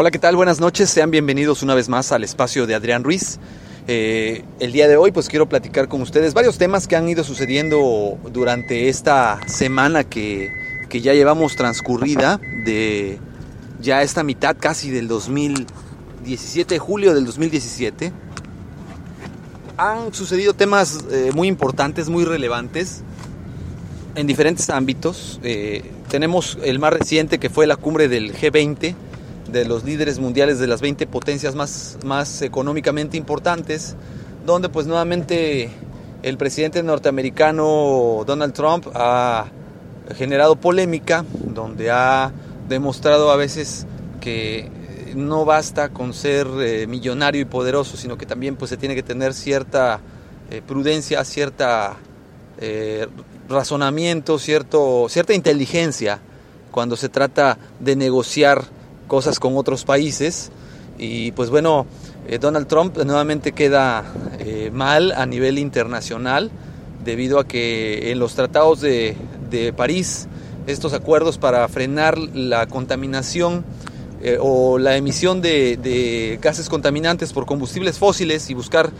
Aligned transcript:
Hola, 0.00 0.12
¿qué 0.12 0.20
tal? 0.20 0.36
Buenas 0.36 0.60
noches, 0.60 0.90
sean 0.90 1.10
bienvenidos 1.10 1.64
una 1.64 1.74
vez 1.74 1.88
más 1.88 2.12
al 2.12 2.22
espacio 2.22 2.68
de 2.68 2.76
Adrián 2.76 3.02
Ruiz. 3.02 3.40
Eh, 3.88 4.44
el 4.60 4.70
día 4.70 4.86
de 4.86 4.96
hoy 4.96 5.10
pues 5.10 5.28
quiero 5.28 5.48
platicar 5.48 5.88
con 5.88 6.02
ustedes 6.02 6.34
varios 6.34 6.56
temas 6.56 6.86
que 6.86 6.94
han 6.94 7.08
ido 7.08 7.24
sucediendo 7.24 8.16
durante 8.32 8.88
esta 8.88 9.40
semana 9.48 10.04
que, 10.04 10.52
que 10.88 11.00
ya 11.00 11.14
llevamos 11.14 11.56
transcurrida 11.56 12.40
de 12.64 13.18
ya 13.80 14.02
esta 14.02 14.22
mitad 14.22 14.56
casi 14.56 14.88
del 14.92 15.08
2017, 15.08 16.74
de 16.74 16.78
julio 16.78 17.12
del 17.12 17.26
2017. 17.26 18.12
Han 19.78 20.14
sucedido 20.14 20.54
temas 20.54 21.06
eh, 21.10 21.32
muy 21.34 21.48
importantes, 21.48 22.08
muy 22.08 22.24
relevantes 22.24 23.02
en 24.14 24.28
diferentes 24.28 24.70
ámbitos. 24.70 25.40
Eh, 25.42 25.90
tenemos 26.08 26.56
el 26.62 26.78
más 26.78 26.92
reciente 26.92 27.40
que 27.40 27.50
fue 27.50 27.66
la 27.66 27.74
cumbre 27.74 28.06
del 28.06 28.32
G20, 28.32 28.94
de 29.50 29.64
los 29.64 29.84
líderes 29.84 30.18
mundiales 30.18 30.58
de 30.58 30.66
las 30.66 30.80
20 30.80 31.06
potencias 31.06 31.54
más, 31.54 31.98
más 32.04 32.42
económicamente 32.42 33.16
importantes, 33.16 33.96
donde 34.46 34.68
pues 34.68 34.86
nuevamente 34.86 35.70
el 36.22 36.36
presidente 36.36 36.82
norteamericano 36.82 38.24
Donald 38.26 38.52
Trump 38.52 38.86
ha 38.94 39.46
generado 40.14 40.56
polémica, 40.56 41.24
donde 41.32 41.90
ha 41.90 42.32
demostrado 42.68 43.30
a 43.30 43.36
veces 43.36 43.86
que 44.20 44.70
no 45.14 45.44
basta 45.44 45.88
con 45.90 46.12
ser 46.12 46.46
eh, 46.60 46.86
millonario 46.86 47.42
y 47.42 47.44
poderoso, 47.44 47.96
sino 47.96 48.16
que 48.18 48.26
también 48.26 48.56
pues 48.56 48.70
se 48.70 48.76
tiene 48.76 48.94
que 48.94 49.02
tener 49.02 49.34
cierta 49.34 50.00
eh, 50.50 50.62
prudencia, 50.66 51.24
cierta 51.24 51.96
eh, 52.58 53.06
razonamiento, 53.48 54.38
cierto, 54.38 55.06
cierta 55.08 55.34
inteligencia 55.34 56.20
cuando 56.70 56.96
se 56.96 57.08
trata 57.08 57.58
de 57.80 57.96
negociar 57.96 58.64
cosas 59.08 59.40
con 59.40 59.56
otros 59.56 59.84
países. 59.84 60.52
Y 60.98 61.32
pues 61.32 61.50
bueno, 61.50 61.86
eh, 62.28 62.38
Donald 62.38 62.68
Trump 62.68 62.96
nuevamente 62.98 63.52
queda 63.52 64.04
eh, 64.38 64.70
mal 64.72 65.12
a 65.12 65.26
nivel 65.26 65.58
internacional 65.58 66.50
debido 67.04 67.38
a 67.38 67.46
que 67.46 68.12
en 68.12 68.18
los 68.18 68.34
tratados 68.34 68.80
de, 68.80 69.16
de 69.50 69.72
París, 69.72 70.28
estos 70.66 70.92
acuerdos 70.92 71.38
para 71.38 71.66
frenar 71.68 72.18
la 72.18 72.66
contaminación 72.66 73.64
eh, 74.20 74.36
o 74.40 74.78
la 74.78 74.96
emisión 74.96 75.40
de, 75.40 75.76
de, 75.76 76.38
gases 76.42 76.68
contaminantes 76.68 77.32
por 77.32 77.46
combustibles 77.46 77.98
fósiles 77.98 78.50
y 78.50 78.54
buscar 78.54 78.90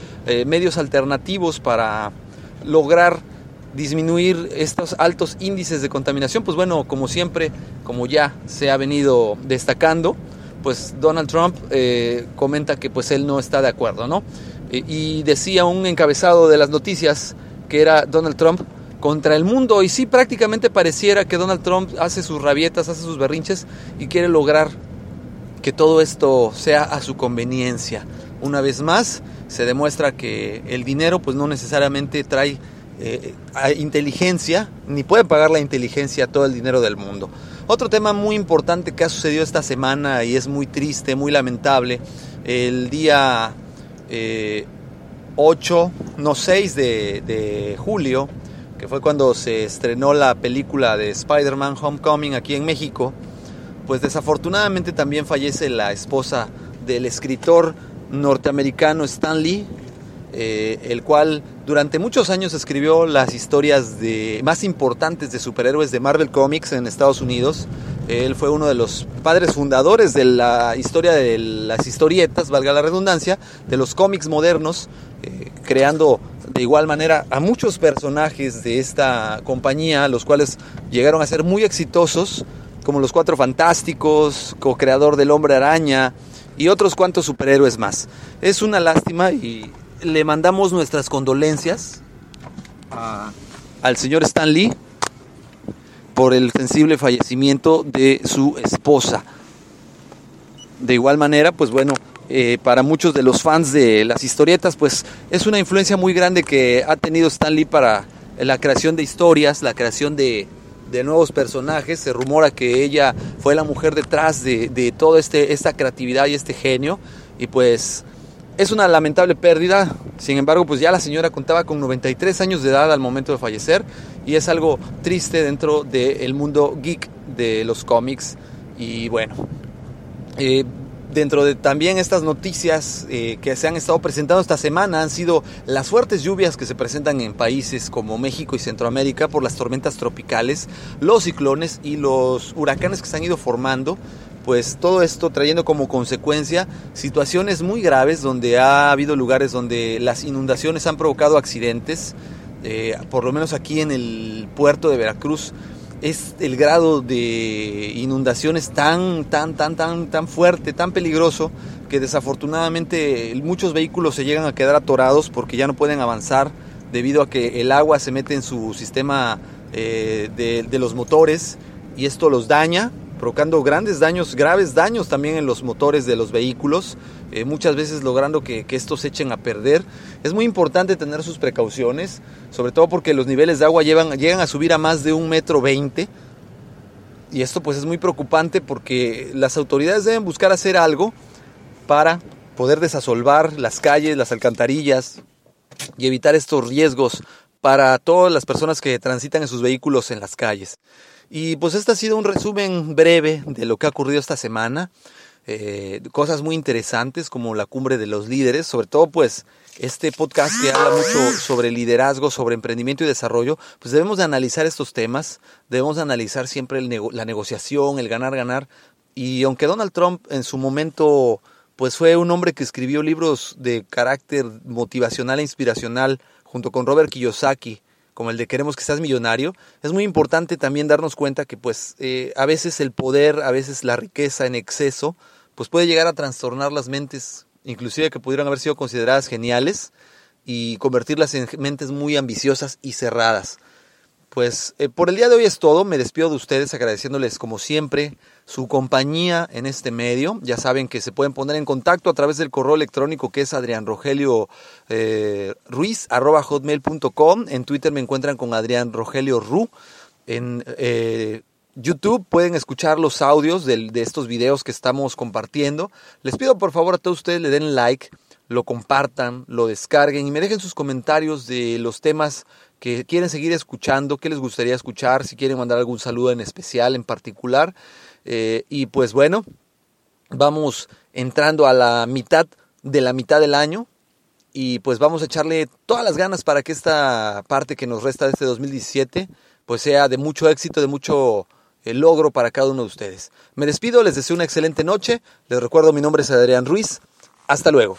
medios 0.47 0.79
alternativos 0.79 1.61
para 1.61 2.13
lograr 2.65 3.19
disminuir 3.75 4.49
estos 4.55 4.95
altos 4.99 5.37
índices 5.41 5.83
de 5.83 5.89
contaminación, 5.89 6.43
pues 6.43 6.57
bueno, 6.57 6.85
como 6.85 7.09
siempre, 7.09 7.53
como 7.85 8.07
ya 8.07 8.35
se 8.47 8.71
ha 8.71 8.77
venido 8.77 9.37
destacando, 9.45 10.17
pues 10.63 10.97
Donald 11.01 11.29
Trump 11.29 11.57
eh, 11.71 12.27
comenta 12.37 12.77
que 12.77 12.91
pues 12.91 13.11
él 13.11 13.27
no 13.27 13.39
está 13.39 13.63
de 13.63 13.69
acuerdo, 13.69 14.07
¿no? 14.07 14.23
y 14.71 15.23
decía 15.23 15.65
un 15.65 15.87
encabezado 15.87 16.47
de 16.47 16.59
las 16.59 16.69
noticias 16.69 17.35
que 17.71 17.81
era 17.81 18.05
Donald 18.05 18.37
Trump 18.37 18.61
contra 19.01 19.37
el 19.37 19.45
mundo 19.45 19.83
y 19.83 19.89
sí 19.89 20.07
prácticamente 20.07 20.71
pareciera 20.71 21.25
que 21.25 21.37
Donald 21.37 21.63
Trump 21.63 21.91
hace 22.01 22.23
sus 22.23 22.43
rabietas, 22.43 22.89
hace 22.89 23.03
sus 23.03 23.19
berrinches 23.19 23.67
y 23.99 24.09
quiere 24.09 24.29
lograr 24.29 24.69
que 25.63 25.73
todo 25.73 26.01
esto 26.01 26.53
sea 26.55 26.83
a 26.83 27.01
su 27.01 27.17
conveniencia. 27.17 28.05
Una 28.41 28.61
vez 28.61 28.83
más 28.83 29.23
se 29.49 29.65
demuestra 29.65 30.13
que 30.13 30.63
el 30.69 30.85
dinero 30.85 31.21
pues 31.21 31.37
no 31.37 31.47
necesariamente 31.47 32.25
trae 32.25 32.59
eh, 33.01 33.35
inteligencia, 33.77 34.69
ni 34.87 35.05
puede 35.05 35.25
pagar 35.25 35.51
la 35.51 35.61
inteligencia 35.61 36.27
todo 36.27 36.47
el 36.47 36.55
dinero 36.55 36.81
del 36.81 36.97
mundo. 36.97 37.31
Otro 37.67 37.91
tema 37.91 38.13
muy 38.13 38.35
importante 38.35 38.93
que 38.93 39.05
ha 39.05 39.09
sucedido 39.09 39.45
esta 39.45 39.63
semana 39.63 40.25
y 40.25 40.37
es 40.37 40.49
muy 40.49 40.67
triste, 40.67 41.15
muy 41.15 41.31
lamentable, 41.31 42.01
el 42.45 42.89
día 42.89 43.53
8, 44.09 44.11
eh, 44.11 44.67
no 46.17 46.35
6 46.35 46.75
de, 46.75 47.77
julio, 47.79 48.29
que 48.79 48.89
fue 48.89 49.01
cuando 49.01 49.35
se 49.35 49.65
estrenó 49.65 50.15
la 50.15 50.35
película 50.35 50.97
de 50.97 51.11
Spider-Man 51.11 51.77
Homecoming 51.81 52.35
aquí 52.35 52.55
en 52.55 52.65
México, 52.65 53.13
pues 53.87 54.01
desafortunadamente 54.01 54.93
también 54.93 55.27
fallece 55.27 55.69
la 55.69 55.93
esposa 55.93 56.49
del 56.87 57.05
escritor 57.05 57.75
norteamericano 58.11 59.05
Stan 59.05 59.43
Lee, 59.43 59.67
eh, 60.33 60.79
el 60.85 61.03
cual 61.03 61.43
durante 61.69 61.99
muchos 61.99 62.31
años 62.31 62.55
escribió 62.55 63.05
las 63.05 63.35
historias 63.35 64.01
de, 64.01 64.41
más 64.43 64.65
importantes 64.65 65.33
de 65.33 65.39
superhéroes 65.39 65.91
de 65.91 66.01
Marvel 66.01 66.31
Comics 66.31 66.73
en 66.73 66.87
Estados 66.87 67.21
Unidos. 67.21 67.69
Él 68.09 68.35
fue 68.35 68.49
uno 68.49 68.67
de 68.67 68.75
los 68.75 69.07
padres 69.23 69.53
fundadores 69.53 70.15
de 70.15 70.25
la 70.25 70.77
historia 70.79 71.13
de 71.13 71.37
las 71.37 71.87
historietas, 71.87 72.49
valga 72.49 72.73
la 72.73 72.81
redundancia, 72.81 73.39
de 73.67 73.77
los 73.77 73.95
cómics 73.95 74.29
modernos, 74.29 74.89
eh, 75.23 75.53
creando 75.63 76.21
de 76.55 76.63
igual 76.63 76.87
manera 76.87 77.27
a 77.29 77.39
muchos 77.39 77.79
personajes 77.79 78.65
de 78.65 78.79
esta 78.79 79.43
compañía, 79.45 80.09
los 80.09 80.25
cuales 80.25 80.57
llegaron 80.91 81.21
a 81.21 81.27
ser 81.27 81.45
muy 81.45 81.65
exitosos, 81.65 82.47
como 82.83 82.99
los 82.99 83.13
Cuatro 83.13 83.37
Fantásticos, 83.37 84.57
co-creador 84.59 85.17
del 85.17 85.31
Hombre 85.31 85.57
Araña 85.57 86.15
y 86.57 86.69
otros 86.69 86.95
cuantos 86.95 87.27
superhéroes 87.27 87.77
más. 87.77 88.09
Es 88.41 88.63
una 88.63 88.81
lástima 88.81 89.33
y 89.33 89.71
le 90.03 90.25
mandamos 90.25 90.73
nuestras 90.73 91.09
condolencias 91.09 92.03
al 93.83 93.97
señor 93.97 94.25
Stan 94.25 94.53
Lee 94.53 94.73
por 96.15 96.35
el 96.35 96.51
sensible 96.51 96.99
fallecimiento 96.99 97.85
de 97.85 98.21
su 98.25 98.57
esposa. 98.63 99.25
De 100.81 100.95
igual 100.95 101.19
manera, 101.19 101.53
pues 101.53 101.71
bueno, 101.71 101.95
eh, 102.29 102.59
para 102.63 102.83
muchos 102.83 103.15
de 103.15 103.23
los 103.23 103.43
fans 103.43 103.73
de 103.73 104.05
las 104.05 104.23
historietas, 104.25 104.77
pues 104.77 105.05
es 105.31 105.47
una 105.47 105.59
influencia 105.59 105.97
muy 105.97 106.13
grande 106.13 106.43
que 106.43 106.85
ha 106.87 106.97
tenido 106.97 107.29
Stan 107.29 107.55
Lee 107.55 107.65
para 107.65 108.05
la 108.39 108.59
creación 108.59 108.97
de 108.97 109.03
historias, 109.03 109.63
la 109.63 109.75
creación 109.75 110.17
de, 110.17 110.47
nuevos 111.05 111.33
personajes. 111.33 112.01
Se 112.01 112.13
rumora 112.13 112.51
que 112.51 112.83
ella 112.83 113.15
fue 113.39 113.55
la 113.55 113.63
mujer 113.63 113.95
detrás 113.95 114.43
de, 114.43 114.69
de 114.69 114.91
toda 114.91 115.21
este, 115.21 115.53
esta 115.53 115.73
creatividad 115.73 116.27
y 116.27 116.35
este 116.35 116.55
genio. 116.55 116.99
Y 117.39 117.47
pues 117.47 118.05
es 118.59 118.73
una 118.73 118.89
lamentable 118.89 119.37
pérdida, 119.37 119.95
sin 120.19 120.37
embargo, 120.37 120.67
pues 120.67 120.81
ya 120.81 120.91
la 120.91 120.99
señora 120.99 121.31
contaba 121.31 121.63
con 121.63 121.79
93 121.79 122.41
años 122.41 122.63
de 122.65 122.71
edad 122.71 122.93
al 122.93 122.99
momento 122.99 123.31
de 123.31 123.39
fallecer 123.39 123.85
y 124.27 124.35
es 124.35 124.49
algo 124.49 124.81
triste 125.03 125.45
dentro 125.45 125.85
del 125.85 126.35
mundo 126.35 126.77
geek 126.83 127.09
de 127.37 127.65
los 127.65 127.85
cómics. 127.85 128.37
Y 128.77 129.09
bueno, 129.11 129.37
eh, 130.39 130.65
dentro 131.15 131.45
de 131.45 131.55
también 131.55 131.99
estas 131.99 132.25
noticias 132.25 133.07
eh, 133.11 133.39
que 133.41 133.55
se 133.55 133.69
han 133.69 133.77
estado 133.77 134.01
presentando 134.01 134.41
esta 134.41 134.57
semana 134.57 135.03
han 135.03 135.11
sido 135.11 135.45
las 135.67 135.87
fuertes 135.87 136.25
lluvias 136.25 136.57
que 136.57 136.67
se 136.67 136.75
presentan 136.75 137.21
en 137.21 137.35
países 137.35 137.91
como 137.91 138.19
México 138.19 138.57
y 138.57 138.59
Centroamérica 138.59 139.29
por 139.29 139.45
las 139.45 139.55
tormentas 139.55 139.99
tropicales, 139.99 140.69
los 140.99 141.23
ciclones 141.23 141.79
y 141.85 141.97
los 141.97 142.55
huracanes 142.57 143.03
que 143.03 143.09
se 143.09 143.17
han 143.17 143.23
ido 143.23 143.37
formando 143.37 143.99
pues 144.49 144.79
todo 144.81 145.03
esto 145.03 145.29
trayendo 145.29 145.63
como 145.67 145.89
consecuencia 145.89 146.67
situaciones 146.95 147.61
muy 147.61 147.83
graves 147.83 148.23
donde 148.23 148.59
ha 148.59 148.91
habido 148.91 149.15
lugares 149.15 149.53
donde 149.53 149.99
las 150.01 150.25
inundaciones 150.25 150.87
han 150.87 150.97
provocado 150.97 151.37
accidentes, 151.37 152.15
eh, 152.65 152.97
por 153.11 153.25
lo 153.25 153.33
menos 153.35 153.53
aquí 153.53 153.83
en 153.83 153.91
el 153.91 154.49
puerto 154.57 154.89
de 154.89 154.97
Veracruz. 154.97 155.53
Es 156.01 156.35
el 156.41 156.57
grado 156.57 157.03
de 157.03 157.93
inundaciones 157.95 158.71
tan, 158.71 159.27
tan, 159.27 159.53
tan, 159.53 159.77
tan, 159.77 160.07
tan 160.07 160.27
fuerte, 160.27 160.73
tan 160.73 160.93
peligroso, 160.93 161.51
que 161.91 162.01
desafortunadamente 162.01 163.39
muchos 163.45 163.75
vehículos 163.75 164.15
se 164.15 164.25
llegan 164.25 164.47
a 164.47 164.55
quedar 164.55 164.77
atorados 164.77 165.29
porque 165.29 165.59
ya 165.59 165.67
no 165.67 165.75
pueden 165.75 166.01
avanzar 166.01 166.51
debido 166.91 167.21
a 167.21 167.29
que 167.29 167.61
el 167.61 167.71
agua 167.71 167.99
se 167.99 168.13
mete 168.13 168.33
en 168.33 168.41
su 168.41 168.73
sistema 168.73 169.41
eh, 169.75 170.31
de, 170.35 170.63
de 170.63 170.79
los 170.79 170.95
motores 170.95 171.59
y 171.99 172.07
esto 172.07 172.31
los 172.31 172.49
daña 172.49 172.93
provocando 173.19 173.63
grandes 173.63 174.01
daños, 174.01 174.35
graves 174.35 174.75
daños 174.75 175.09
también 175.09 175.37
en 175.37 175.47
los 175.47 175.63
motores 175.63 176.07
de 176.07 176.17
los 176.17 176.33
vehículos, 176.33 176.97
eh, 177.33 177.45
muchas 177.45 177.77
veces 177.77 178.03
logrando 178.03 178.43
que, 178.43 178.65
estos 178.71 179.01
se 179.01 179.09
echen 179.09 179.33
a 179.33 179.37
perder. 179.37 179.85
Es 180.23 180.33
muy 180.33 180.45
importante 180.45 180.97
tener 180.97 181.23
sus 181.23 181.39
precauciones, 181.39 182.23
sobre 182.51 182.73
todo 182.73 182.89
porque 182.89 183.15
los 183.15 183.27
niveles 183.27 183.59
de 183.59 183.65
agua 183.65 183.83
llegan 183.83 184.41
a 184.41 184.47
subir 184.47 184.73
a 184.73 184.79
más 184.79 185.03
de 185.03 185.13
un 185.13 185.29
metro 185.29 185.61
veinte. 185.61 186.09
Y 187.31 187.43
esto 187.43 187.63
pues 187.63 187.77
es 187.77 187.85
muy 187.85 187.99
preocupante 187.99 188.61
porque 188.61 189.31
las 189.35 189.57
autoridades 189.57 190.05
deben 190.05 190.25
buscar 190.25 190.51
hacer 190.53 190.77
algo 190.77 191.13
para 191.87 192.21
poder 192.57 192.81
desasolvar 192.81 193.53
las 193.59 193.81
calles, 193.81 194.17
las 194.17 194.33
alcantarillas 194.33 195.23
y 195.97 196.07
evitar 196.07 196.35
estos 196.35 196.69
riesgos 196.69 197.23
para 197.61 197.99
todas 197.99 198.33
las 198.33 198.47
personas 198.47 198.81
que 198.81 198.99
transitan 198.99 199.43
en 199.43 199.49
sus 199.49 199.63
vehículos 199.63 200.11
en 200.11 200.21
las 200.21 200.37
calles. 200.37 200.79
Y 201.31 201.57
pues 201.57 201.75
este 201.75 201.93
ha 201.93 201.97
sido 201.97 202.17
un 202.17 202.25
resumen 202.25 202.97
breve 202.97 203.43
de 203.47 203.67
lo 203.67 203.77
que 203.77 203.87
ha 203.87 203.91
ocurrido 203.91 204.19
esta 204.19 204.37
semana. 204.37 204.91
Eh, 205.47 206.03
cosas 206.13 206.43
muy 206.43 206.55
interesantes 206.55 207.31
como 207.31 207.55
la 207.55 207.65
cumbre 207.65 207.97
de 207.97 208.07
los 208.07 208.29
líderes, 208.29 208.67
sobre 208.67 208.87
todo 208.87 209.07
pues 209.07 209.47
este 209.79 210.13
podcast 210.13 210.53
que 210.61 210.71
habla 210.71 210.91
mucho 210.91 211.33
sobre 211.33 211.71
liderazgo, 211.71 212.31
sobre 212.31 212.55
emprendimiento 212.55 213.03
y 213.03 213.07
desarrollo, 213.07 213.59
pues 213.79 213.93
debemos 213.93 214.19
de 214.19 214.25
analizar 214.25 214.67
estos 214.67 214.93
temas, 214.93 215.41
debemos 215.71 215.97
de 215.97 216.03
analizar 216.03 216.49
siempre 216.49 216.83
la 216.83 217.25
negociación, 217.25 217.99
el 217.99 218.11
ganar, 218.11 218.37
ganar, 218.37 218.69
Y 219.15 219.43
aunque 219.45 219.67
Donald 219.67 219.93
Trump 219.93 220.27
en 220.31 220.45
su 220.45 220.59
momento 220.59 221.41
pues 221.77 221.97
fue 221.97 222.17
un 222.17 222.31
hombre 222.31 222.53
que 222.53 222.65
escribió 222.65 223.03
libros 223.03 223.55
de 223.57 223.87
carácter 223.89 224.45
motivacional 224.65 225.39
e 225.39 225.43
inspiracional 225.43 226.21
junto 226.43 226.73
con 226.73 226.87
Robert 226.87 227.09
Kiyosaki, 227.09 227.81
como 228.19 228.33
el 228.33 228.37
de 228.37 228.49
Queremos 228.49 228.75
que 228.75 228.83
seas 228.83 228.99
millonario, 228.99 229.55
es 229.81 229.93
muy 229.93 230.03
importante 230.03 230.57
también 230.57 230.89
darnos 230.89 231.15
cuenta 231.15 231.45
que 231.45 231.57
pues 231.57 231.95
eh, 232.01 232.33
a 232.35 232.47
veces 232.47 232.81
el 232.81 232.91
poder, 232.91 233.43
a 233.43 233.53
veces 233.53 233.85
la 233.85 233.95
riqueza 233.95 234.45
en 234.45 234.57
exceso, 234.57 235.15
pues 235.55 235.69
puede 235.69 235.87
llegar 235.87 236.09
a 236.09 236.13
trastornar 236.15 236.73
las 236.73 236.89
mentes, 236.89 237.47
inclusive 237.63 238.11
que 238.11 238.19
pudieran 238.19 238.49
haber 238.49 238.59
sido 238.59 238.75
consideradas 238.75 239.29
geniales, 239.29 239.93
y 240.45 240.79
convertirlas 240.79 241.33
en 241.35 241.47
mentes 241.59 241.93
muy 241.93 242.17
ambiciosas 242.17 242.81
y 242.83 242.95
cerradas. 242.95 243.61
Pues 244.29 244.75
eh, 244.79 244.89
por 244.91 245.09
el 245.09 245.17
día 245.17 245.29
de 245.29 245.37
hoy 245.37 245.45
es 245.45 245.59
todo, 245.59 245.85
me 245.85 245.97
despido 245.97 246.29
de 246.29 246.37
ustedes 246.37 246.75
agradeciéndoles 246.75 247.39
como 247.39 247.59
siempre 247.59 248.19
su 248.45 248.69
compañía 248.69 249.49
en 249.51 249.65
este 249.65 249.91
medio. 249.91 250.39
Ya 250.43 250.59
saben 250.59 250.87
que 250.87 251.01
se 251.01 251.13
pueden 251.13 251.33
poner 251.33 251.57
en 251.57 251.65
contacto 251.65 252.11
a 252.11 252.15
través 252.15 252.37
del 252.37 252.51
correo 252.51 252.75
electrónico 252.75 253.31
que 253.31 253.41
es 253.41 253.55
Adrián 253.55 253.87
Rogelio 253.87 254.49
eh. 254.91 255.55
En 257.49 257.65
Twitter 257.65 257.93
me 257.93 258.01
encuentran 258.01 258.37
con 258.37 258.53
Adrián 258.53 258.93
Rogelio 258.93 259.41
Ru. 259.41 259.71
En 260.27 260.63
eh, 260.67 261.43
YouTube 261.75 262.27
pueden 262.29 262.55
escuchar 262.55 262.99
los 262.99 263.23
audios 263.23 263.65
de, 263.65 263.91
de 263.91 264.03
estos 264.03 264.27
videos 264.27 264.63
que 264.63 264.73
estamos 264.73 265.17
compartiendo. 265.17 265.91
Les 266.23 266.37
pido 266.37 266.59
por 266.59 266.73
favor 266.73 266.97
a 266.97 266.99
todos 266.99 267.19
ustedes 267.19 267.41
le 267.41 267.49
den 267.49 267.75
like, 267.75 268.11
lo 268.49 268.65
compartan, 268.65 269.45
lo 269.47 269.67
descarguen 269.67 270.27
y 270.27 270.31
me 270.31 270.41
dejen 270.41 270.61
sus 270.61 270.75
comentarios 270.75 271.47
de 271.47 271.79
los 271.79 272.01
temas 272.01 272.45
que 272.79 273.05
quieren 273.05 273.29
seguir 273.29 273.53
escuchando, 273.53 274.17
qué 274.17 274.29
les 274.29 274.39
gustaría 274.39 274.75
escuchar, 274.75 275.27
si 275.27 275.37
quieren 275.37 275.59
mandar 275.59 275.79
algún 275.79 275.99
saludo 275.99 276.31
en 276.31 276.41
especial, 276.41 276.95
en 276.95 277.05
particular. 277.05 277.75
Eh, 278.25 278.65
y 278.69 278.87
pues 278.87 279.13
bueno, 279.13 279.45
vamos 280.31 280.89
entrando 281.13 281.67
a 281.67 281.73
la 281.73 282.07
mitad 282.07 282.47
de 282.83 283.01
la 283.01 283.13
mitad 283.13 283.41
del 283.41 283.55
año 283.55 283.87
y 284.53 284.79
pues 284.81 284.99
vamos 284.99 285.23
a 285.23 285.27
echarle 285.27 285.69
todas 285.87 286.05
las 286.05 286.17
ganas 286.17 286.45
para 286.45 286.63
que 286.63 286.73
esta 286.73 287.43
parte 287.49 287.77
que 287.77 287.87
nos 287.87 288.03
resta 288.03 288.27
de 288.27 288.33
este 288.33 288.45
2017 288.45 289.29
pues 289.67 289.83
sea 289.83 290.09
de 290.09 290.17
mucho 290.17 290.49
éxito, 290.49 290.81
de 290.81 290.87
mucho 290.87 291.47
eh, 291.85 291.93
logro 291.93 292.31
para 292.31 292.51
cada 292.51 292.71
uno 292.71 292.83
de 292.83 292.87
ustedes. 292.87 293.33
Me 293.55 293.67
despido, 293.67 294.03
les 294.03 294.15
deseo 294.15 294.35
una 294.35 294.45
excelente 294.45 294.83
noche, 294.85 295.21
les 295.49 295.61
recuerdo 295.61 295.93
mi 295.93 296.01
nombre 296.01 296.23
es 296.23 296.31
Adrián 296.31 296.65
Ruiz, 296.65 297.01
hasta 297.47 297.71
luego. 297.71 297.99